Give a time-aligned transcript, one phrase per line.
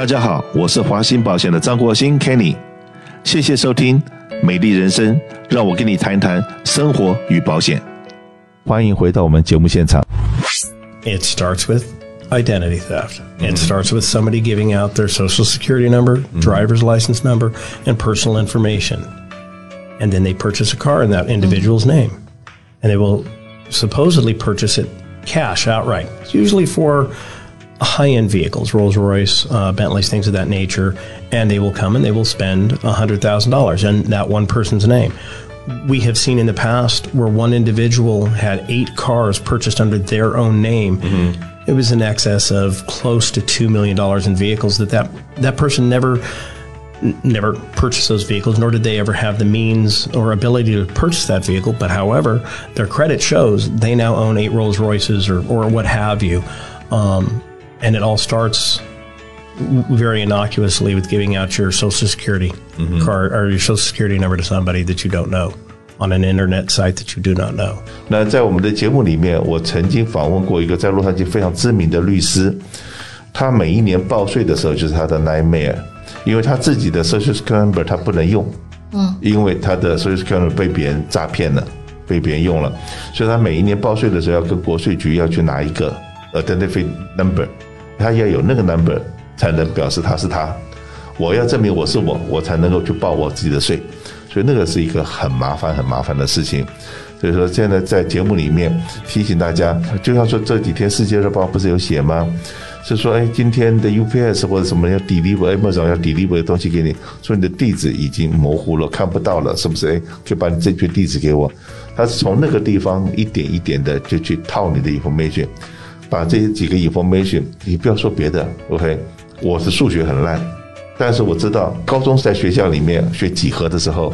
[0.00, 2.56] 大家好，我是华鑫保险的张国兴 Kenny，
[3.24, 4.00] 谢谢收听《
[4.44, 5.14] 美丽人生》，
[5.48, 7.80] 让我跟你谈谈生活与保险。
[8.64, 10.04] 欢迎回到我们节目现场。
[11.02, 11.84] It starts with
[12.30, 13.20] identity theft.
[13.38, 17.52] It starts with somebody giving out their social security number, driver's license number,
[17.84, 19.00] and personal information.
[20.00, 22.10] And then they purchase a car in that individual's name.
[22.82, 23.24] And they will
[23.70, 24.88] supposedly purchase it
[25.24, 26.08] cash outright.
[26.22, 27.10] It's usually for
[27.81, 30.95] high end vehicles, Rolls Royce, uh, Bentleys, things of that nature.
[31.31, 35.13] And they will come and they will spend $100,000 in that one person's name.
[35.87, 40.37] We have seen in the past where one individual had eight cars purchased under their
[40.37, 40.99] own name.
[41.67, 45.89] It was in excess of close to $2 million in vehicles that that, that person
[45.89, 46.23] never
[47.23, 51.25] never purchased those vehicles, nor did they ever have the means or ability to purchase
[51.25, 51.73] that vehicle.
[51.73, 56.21] But however, their credit shows they now own eight Rolls Royces or, or what have
[56.21, 56.43] you.
[56.91, 57.41] Um,
[57.82, 58.80] and it all starts
[59.58, 62.52] w- very innocuously with giving out your social security
[63.04, 65.52] card or your social security number to somebody that you don't know
[65.98, 67.76] on an internet site that you do not know.
[68.08, 72.54] 那在我们的节目里面，我曾经访问过一个在洛杉矶非常知名的律师，
[73.32, 75.74] 他每一年报税的时候就是他的 nightmare，
[76.24, 78.46] 因为他自己的 social security number 他不能用，
[78.92, 81.66] 嗯，因为他的 social security number 被别人诈骗了，
[82.06, 82.70] 被别人用了，
[83.14, 85.96] 所以他每一年报税的时候要跟国税局要去拿一个
[86.34, 86.84] identity
[87.16, 87.48] number，
[88.01, 88.99] 他要有那个 number
[89.37, 90.53] 才能表示他是他。
[91.17, 93.79] 我要证明我是我，我才能够去报我自己的税，
[94.29, 96.65] 所以那个是一个很麻烦、很麻烦的事情。
[97.19, 98.75] 所以说，现在在节目里面
[99.07, 102.27] 提醒大家，就像说这几天《世界日报》不是有写吗？
[102.83, 109.89] 是说，哎，今天的 UPS 或者什么要 deliver Amazon 要 deliver 的东西给你，说你的地址已经模糊了，看不到了，是不是？
[109.89, 111.51] 哎，可以把你正确地址给我。
[111.95, 115.45] 他是从那个地方一点一点的就去套你的 information，
[116.11, 118.99] 把这几个 information，你不要说别的，OK，
[119.41, 120.37] 我是数学很烂。
[120.97, 124.13] 但是我知道，高中在学校里面学几何的时候，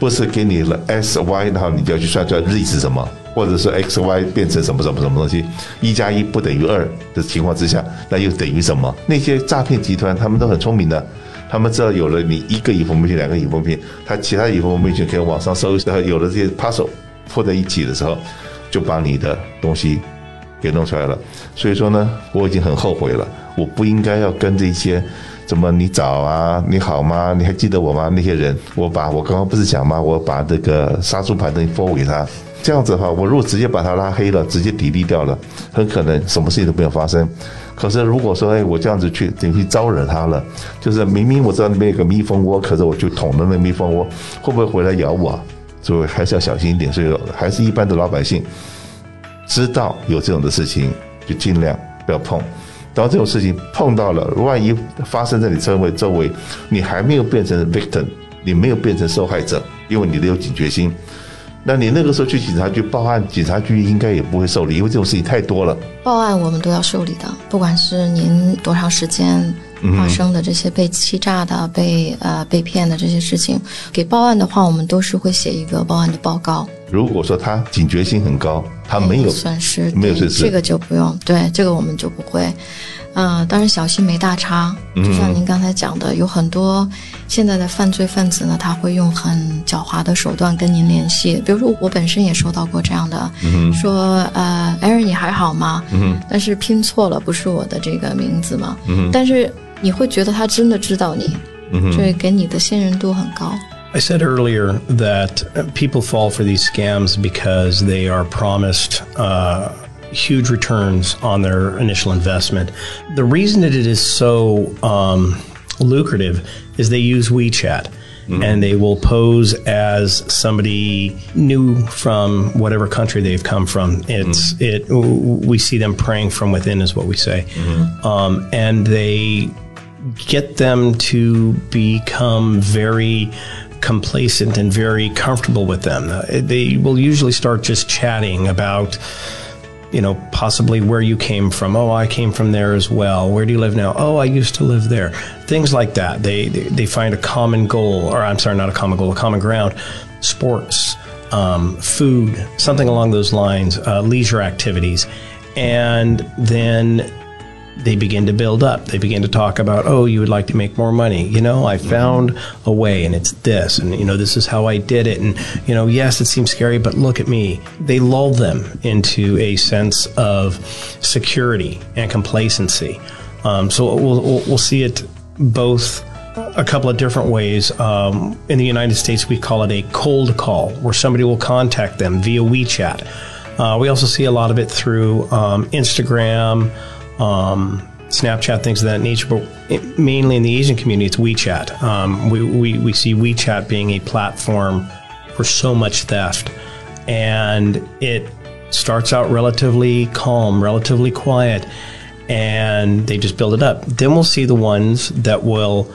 [0.00, 5.44] 不是给你了 x y，然后你就要去算出来 z 是什么，或者是 x y 变成什么什么什么东西，
[5.80, 8.92] 一加一不等于二的情况之下，那又等于什么？
[9.06, 11.06] 那些诈骗集团他们都很聪明的，
[11.48, 16.88] 他们知道有了你一个 information，两个 information，他其他 information 可以网上搜，然后有了这些 puzzle
[17.32, 18.18] 铺在一起的时候，
[18.68, 20.00] 就把你的东西
[20.60, 21.18] 给弄出来了。
[21.54, 23.26] 所以说呢，我已经很后悔了，
[23.56, 25.02] 我不应该要跟这些。
[25.46, 26.62] 怎么你早啊？
[26.68, 27.34] 你好吗？
[27.36, 28.08] 你还记得我吗？
[28.14, 30.00] 那些人，我把我刚刚不是讲吗？
[30.00, 32.24] 我把这个杀猪盘东西 forward 给他，
[32.62, 35.36] 这样子的话，我如果直接把他拉黑了，直接抵力掉了，
[35.72, 37.28] 很可能什么事情都没有发生。
[37.74, 40.40] 可是如果说，哎，我这样子去等于去招惹他了，
[40.80, 44.06] 就是明明我知道那边有个蜜蜂窝，可是我就捅了那蜜蜂窝，
[44.40, 45.36] 会不会回来咬我？
[45.82, 46.92] 所以还是要小心一点。
[46.92, 48.40] 所以还是一般的老百姓
[49.50, 50.92] 知道有这种的事情，
[51.26, 52.38] 就尽量不要碰。
[52.94, 54.72] 然后这种事情碰到了，万一
[55.04, 56.30] 发生在你周围周围，
[56.68, 58.04] 你还没有变成 victim，
[58.44, 60.94] 你没有变成受害者，因为你的有警觉心，
[61.64, 65.76] 那你那个时候去警察局报案，警察局应该也不会受理，因为这种事情太多了。
[66.04, 69.52] 报案我们都要受理的，不管是您多长时间
[69.96, 73.60] 发生的这些被欺诈的、被呃被骗的这些事情，
[73.92, 76.68] 给报案的话，我们都是会写一个报案的报告。
[76.90, 82.52] 如果说他警觉性很高，他没有损失，没有损失这个就不用，对这个我们就不会。
[83.14, 84.74] 嗯，当然小心没大差。
[84.94, 86.88] 就像您刚才讲的，有很多
[87.26, 89.36] 现在的犯罪分子呢，他会用很
[89.66, 91.42] 狡猾的手段跟您联系。
[91.44, 93.30] 比如说，我本身也收到过这样的，
[93.74, 95.82] 说呃，艾瑞你还好吗？
[96.28, 98.76] 但是拼错了，不是我的这个名字嘛。
[99.12, 101.36] 但是你会觉得他真的知道你，
[101.96, 103.52] 这给你的信任度很高。
[103.92, 109.74] I said earlier that uh, people fall for these scams because they are promised uh,
[110.12, 112.70] huge returns on their initial investment.
[113.16, 115.36] The reason that it is so um,
[115.80, 117.92] lucrative is they use WeChat.
[118.44, 124.04] And they will pose as somebody new from whatever country they've come from.
[124.06, 124.88] It's it.
[124.88, 127.44] We see them praying from within, is what we say,
[128.04, 129.50] um, and they
[130.14, 133.32] get them to become very
[133.94, 136.08] complacent and very comfortable with them.
[136.08, 136.22] Uh,
[136.52, 138.96] They will usually start just chatting about,
[139.90, 141.74] you know, possibly where you came from.
[141.74, 143.28] Oh, I came from there as well.
[143.32, 143.92] Where do you live now?
[143.96, 145.10] Oh, I used to live there.
[145.48, 146.22] Things like that.
[146.22, 149.16] They they, they find a common goal, or I'm sorry, not a common goal, a
[149.16, 149.74] common ground.
[150.20, 150.94] Sports,
[151.32, 155.06] um, food, something along those lines, uh, leisure activities,
[155.56, 157.10] and then
[157.78, 158.86] they begin to build up.
[158.86, 161.26] They begin to talk about, oh, you would like to make more money.
[161.26, 164.66] You know, I found a way and it's this, and you know, this is how
[164.66, 165.18] I did it.
[165.18, 167.60] And, you know, yes, it seems scary, but look at me.
[167.80, 170.64] They lull them into a sense of
[171.00, 173.00] security and complacency.
[173.44, 175.02] Um, so we'll, we'll, we'll see it
[175.38, 176.04] both
[176.36, 177.70] a couple of different ways.
[177.80, 181.98] Um, in the United States, we call it a cold call, where somebody will contact
[181.98, 183.06] them via WeChat.
[183.58, 186.70] Uh, we also see a lot of it through um, Instagram,
[187.20, 189.28] um, Snapchat, things of that nature.
[189.28, 191.82] But it, mainly in the Asian community, it's WeChat.
[191.82, 194.86] Um, we, we, we see WeChat being a platform
[195.36, 196.50] for so much theft.
[197.06, 198.28] And it
[198.70, 201.66] starts out relatively calm, relatively quiet,
[202.28, 203.84] and they just build it up.
[203.86, 205.92] Then we'll see the ones that will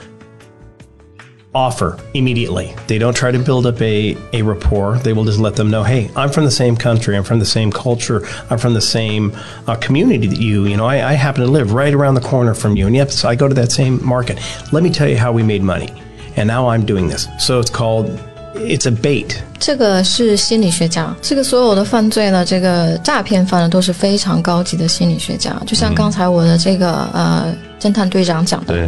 [1.55, 2.73] offer immediately.
[2.87, 4.97] They don't try to build up a, a rapport.
[4.99, 7.17] They will just let them know, hey, I'm from the same country.
[7.17, 8.21] I'm from the same culture.
[8.49, 9.33] I'm from the same
[9.67, 10.65] uh, community that you.
[10.65, 12.87] You know, I, I, happen to live right around the corner from you.
[12.87, 14.39] And yes, I go to that same market.
[14.71, 15.89] Let me tell you how we made money.
[16.37, 17.27] And now I'm doing this.
[17.37, 18.09] So it's called
[18.55, 19.35] It's a bait。
[19.59, 21.13] 这个是心理学家。
[21.21, 25.55] 这个所有的犯罪呢，这个诈骗犯呢，都是非常高级的心理学家。
[25.65, 28.73] 就像刚才我的这个、嗯、呃侦探队长讲的。
[28.73, 28.87] 对。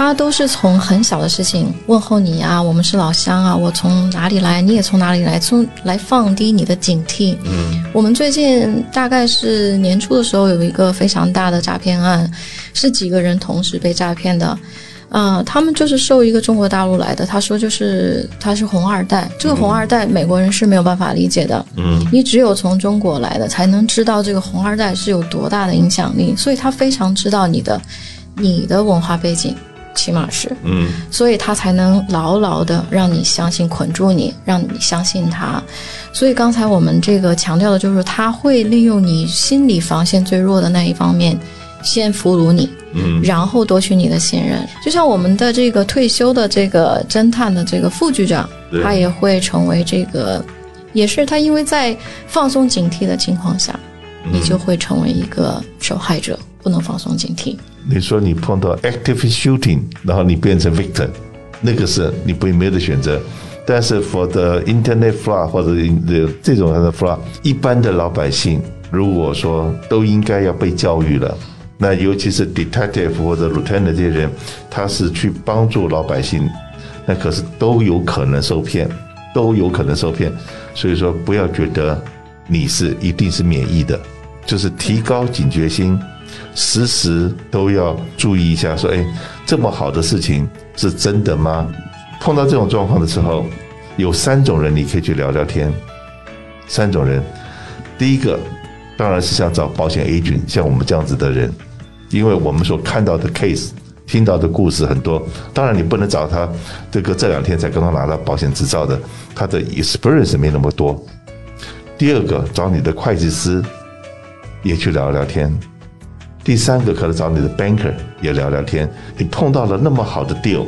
[0.00, 7.36] 他都是从很小的事情问候你啊，我们是老乡啊，我从哪里来，你也从哪里来，从来放低你的警惕。
[7.44, 12.32] 嗯，我们最近大概是年初的时候有一个非常大的诈骗案，
[12.72, 14.58] 是几个人同时被诈骗的。
[15.10, 21.62] 呃，他们就是受一个中国大陆来的，他说就是他是红二代，这个红二代美国人是没有办法理解的。
[21.76, 27.78] 嗯，你只有从中国来的才能知道这个红二代是有多大的影响力，所以他非常知道你的
[28.36, 29.54] 你的文化背景。
[29.94, 35.62] 起码是，嗯，所以他才能牢牢的让你相信，捆住你，让你相信他。
[36.12, 41.38] 所以刚才我们这个强调的就是，他会利用你心理防线最弱的那一方面，
[41.82, 44.66] 先俘虏你，嗯，然后夺取你的信任。
[44.84, 48.48] 就像我们的这个退休的这个侦探的这个副局长，
[48.82, 50.44] 他也会成为这个，
[50.92, 51.96] 也是他因为在
[52.26, 53.78] 放松警惕的情况下，
[54.32, 57.56] 你就会成为一个受害者，不能放松警惕。
[57.88, 61.08] 你说你碰到 active shooting，然后你变成 victim，
[61.60, 63.20] 那个是你不没有的选择。
[63.66, 65.70] 但是 for the internet fraud 或者
[66.42, 68.60] 这种的 fraud，一般的老百姓
[68.90, 71.36] 如果说都应该要被教育了。
[71.78, 74.30] 那尤其是 detective 或者 lieutenant 这些人，
[74.68, 76.46] 他是去帮助老百姓，
[77.06, 78.88] 那可是都有可能受骗，
[79.34, 80.30] 都有可能受骗。
[80.74, 82.02] 所以说不要觉得
[82.46, 83.98] 你是一定是免疫的，
[84.44, 85.98] 就是提高警觉心。
[86.54, 89.04] 时时都要注意一下，说：“哎，
[89.46, 91.66] 这么好的事情是真的吗？”
[92.20, 93.46] 碰到这种状况的时候，
[93.96, 95.72] 有三种人你可以去聊聊天。
[96.66, 97.22] 三种人，
[97.98, 98.38] 第一个
[98.96, 101.52] 当然是想找保险 agent，像我们这样子的人，
[102.10, 103.70] 因为我们所看到的 case、
[104.06, 105.26] 听到的故事很多。
[105.54, 106.48] 当然，你不能找他
[106.90, 109.00] 这个这两天才刚刚拿到保险执照的，
[109.34, 111.02] 他的 experience 没那么多。
[111.98, 113.62] 第二个，找你的会计师
[114.62, 115.52] 也去聊聊天。
[116.42, 118.90] 第三个可能找你的 banker 也聊聊天。
[119.16, 120.66] 你碰到了那么好的 deal，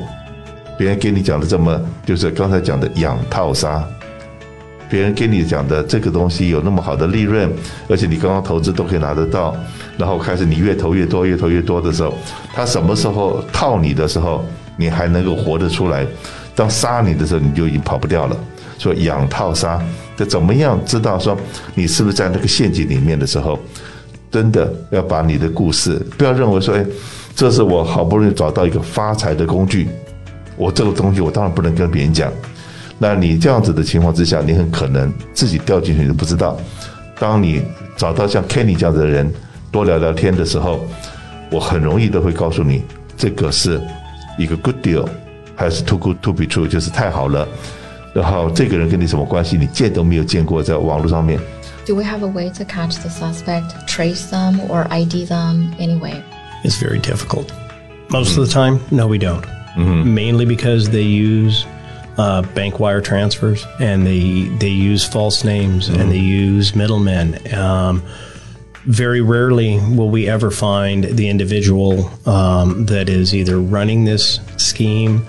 [0.78, 3.82] 别人给你讲的这么就是刚才讲的养套杀，
[4.90, 7.50] 别人给你讲的这个东西有那么好的利润，
[7.88, 9.56] 而且你刚刚投资都可以拿得到，
[9.96, 12.14] 然后开始你越投越多，越投越多的时候，
[12.52, 14.44] 他什么时候套你的时候，
[14.76, 16.06] 你还能够活得出来？
[16.54, 18.36] 当杀你的时候，你就已经跑不掉了。
[18.78, 19.80] 说养套杀，
[20.16, 21.34] 这怎么样知道说
[21.74, 23.58] 你是不是在那个陷阱里面的时候？
[24.32, 26.84] 真的要把你的故事，不要认为说，哎，
[27.36, 29.88] 这是我好不容易找到一个发财的工具，
[30.56, 32.32] 我这个东西我当然不能跟别人讲。
[32.98, 36.56] 那你这样子的情况之下，你很可能自己掉进去你都不知道。
[37.18, 37.60] 当你
[37.94, 39.30] 找到像 Kenny 这样的人，
[39.70, 40.80] 多聊聊天的时候，
[41.50, 42.82] 我很容易都会告诉你，
[43.18, 43.78] 这个是
[44.38, 45.06] 一个 good deal，
[45.54, 47.46] 还是 too good to be true，就是太好了。
[48.14, 51.38] 然后这个人跟你什么关系，你见都没有见过，在网络上面。
[51.84, 56.22] Do we have a way to catch the suspect, trace them, or ID them anyway?
[56.62, 57.52] It's very difficult.
[58.10, 59.44] Most of the time, no, we don't.
[59.44, 60.14] Mm-hmm.
[60.14, 61.66] Mainly because they use
[62.18, 66.00] uh, bank wire transfers and they they use false names mm-hmm.
[66.00, 67.38] and they use middlemen.
[67.54, 68.02] Um,
[68.84, 75.26] very rarely will we ever find the individual um, that is either running this scheme.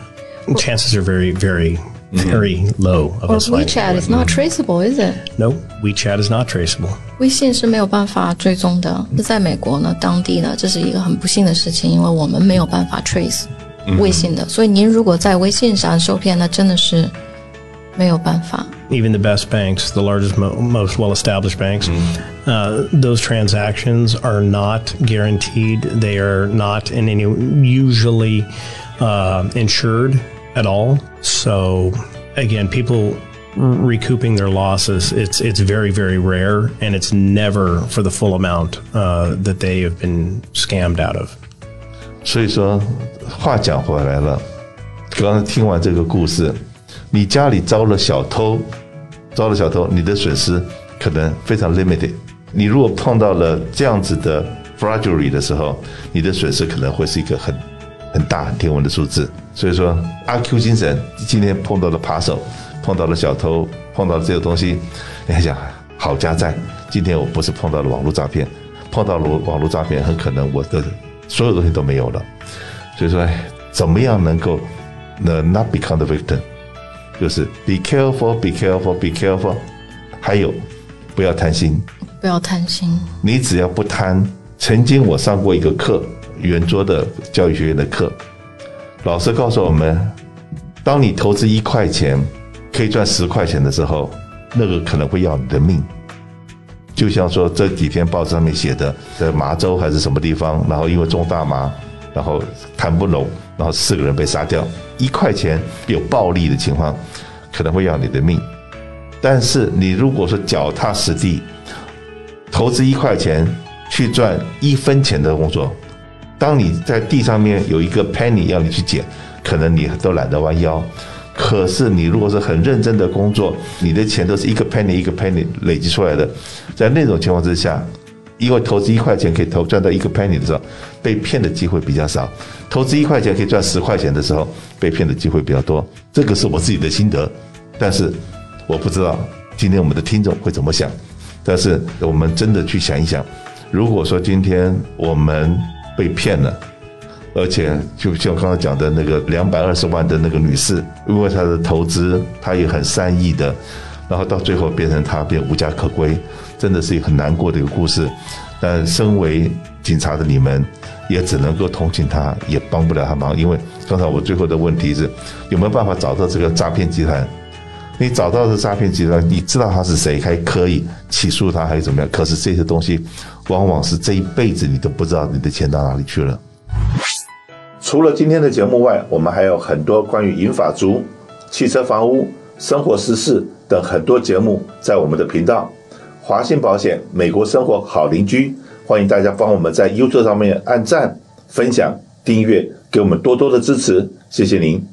[0.48, 1.78] Well, Chances are very, very
[2.13, 5.15] very low of us WeChat is not traceable, is it?
[5.37, 6.91] No, WeChat is not traceable.
[7.19, 9.05] 微信是没有办法追踪的。
[9.23, 13.45] 在美国呢，当地呢，这是一个很不幸的事情，因为我们没有办法 trace
[13.99, 14.49] 微信的。
[14.49, 17.09] 所以您如果在微信上受骗，那真的是
[17.97, 18.65] 没有办法。
[18.91, 21.91] Even the best banks, the largest, most well-established banks,
[22.47, 25.83] uh, those transactions are not guaranteed.
[26.01, 27.27] They are not in any
[27.61, 28.47] usually
[28.99, 30.19] uh, insured
[30.55, 30.99] at all.
[31.23, 31.93] So
[32.37, 33.15] again, people
[33.57, 38.79] recouping their losses, it's it's very very rare, and it's never for the full amount
[38.95, 41.31] uh, that they have been scammed out of.
[42.25, 42.81] 所以说，
[43.29, 44.41] 话讲回来了，
[45.11, 46.53] 刚刚听完这个故事，
[47.11, 48.61] 你家里遭了小偷，
[49.35, 50.63] 遭了小偷，你的损失
[51.01, 52.13] 可能非常 limited。
[52.53, 54.45] 你如果碰到了这样子的
[54.79, 57.55] fragility 的时候，你的损失可能会是一个很
[58.14, 59.30] 很大、很天文的数字。
[59.54, 62.42] 所以说，阿 Q 精神今天碰到了扒手，
[62.82, 64.80] 碰到了小偷，碰到了这个东西，
[65.28, 65.58] 你还想
[65.98, 66.56] 好家在。
[66.90, 68.48] 今天我不是碰到了网络诈骗，
[68.92, 70.84] 碰到了网络诈骗，很可能我的
[71.28, 72.24] 所有东西都没有了。
[72.98, 73.28] 所以说，
[73.72, 74.60] 怎么样能够
[75.20, 76.40] 呢 not become the victim？
[77.20, 79.56] 就是 be careful，be careful，be careful。
[80.22, 80.54] 还有，
[81.16, 81.82] 不要贪心。
[82.22, 83.00] 不要贪心。
[83.22, 84.26] 你只要不贪。
[84.58, 86.02] 曾经我上过一个课，
[86.44, 88.12] 圆桌的教育学院的课。
[89.04, 90.00] 老师告诉我们，
[90.84, 92.18] 当你投资一块钱
[92.72, 94.10] 可以赚十块钱的时候，
[94.54, 95.84] 那个可能会要你的命。
[96.96, 101.72] 就像说这几天报纸上面写的，在麻州还是什么地方，然后因为种大麻，
[102.14, 102.42] 然后
[102.78, 104.66] 谈不拢，然后四个人被杀掉。
[104.98, 106.96] 一块钱有暴力的情况，
[107.52, 108.40] 可能会要你的命。
[109.20, 111.42] 但是你如果说脚踏实地，
[112.52, 113.48] 投资一块钱
[113.90, 115.76] 去赚一分钱的工作。
[116.38, 119.04] 当你在地上面有一个 penny 要你去捡，
[119.44, 120.84] 可能你都懒得弯腰。
[121.36, 126.30] 可是你如果是很认真的工作，你的钱都是一个 penny 一个 penny 累积出来的。
[126.76, 127.84] 在那种情况之下，
[128.38, 130.62] 因为投资一块钱可以投赚到一个 penny 的时候，
[131.02, 132.28] 被骗的机会比较少；
[132.70, 134.48] 投资一块钱可以赚十块钱的时候，
[134.80, 135.84] 被骗的机会比较多。
[136.12, 137.28] 这个是我自己的心得，
[137.80, 138.12] 但是
[138.68, 139.18] 我不知道
[139.58, 140.92] 今天我们的听众会怎么想。
[141.44, 143.26] 但是我们真的去想一想，
[143.72, 145.58] 如果说今天我们
[145.98, 146.58] 被骗了，
[147.36, 153.54] 而且就像刚才讲的那个两百二十万的那个女士，因为她的投资，她也很善意的，
[154.10, 156.18] 然后到最后变成她变无家可归，
[156.58, 158.10] 真的是一个很难过的一个故事。
[158.60, 160.66] 但身为警察的你们，
[161.10, 163.36] 也只能够同情她，也帮不了她忙。
[163.38, 163.58] 因为
[163.90, 165.10] 刚才我最后的问题是，
[165.50, 167.28] 有没有办法找到这个诈骗集团？
[168.00, 172.10] 你找到的诈骗集团，你知道他是谁，还可以起诉他，还是怎么样？
[172.12, 173.00] 可是这些东西，
[173.50, 176.38] 往往是这一辈子你都不知道你的钱到哪里去了。
[177.80, 181.04] 除了今天的节目外，我们还有很多关于银法族、
[181.52, 185.72] 汽车、房屋、生活时事等很多节目在我们的频道
[186.22, 188.56] 华信保险美国生活好邻居，
[188.88, 191.94] 欢迎大家帮我们在 YouTube 上面按赞、分享、
[192.26, 194.93] 订阅，给我们多多的支持，谢谢您。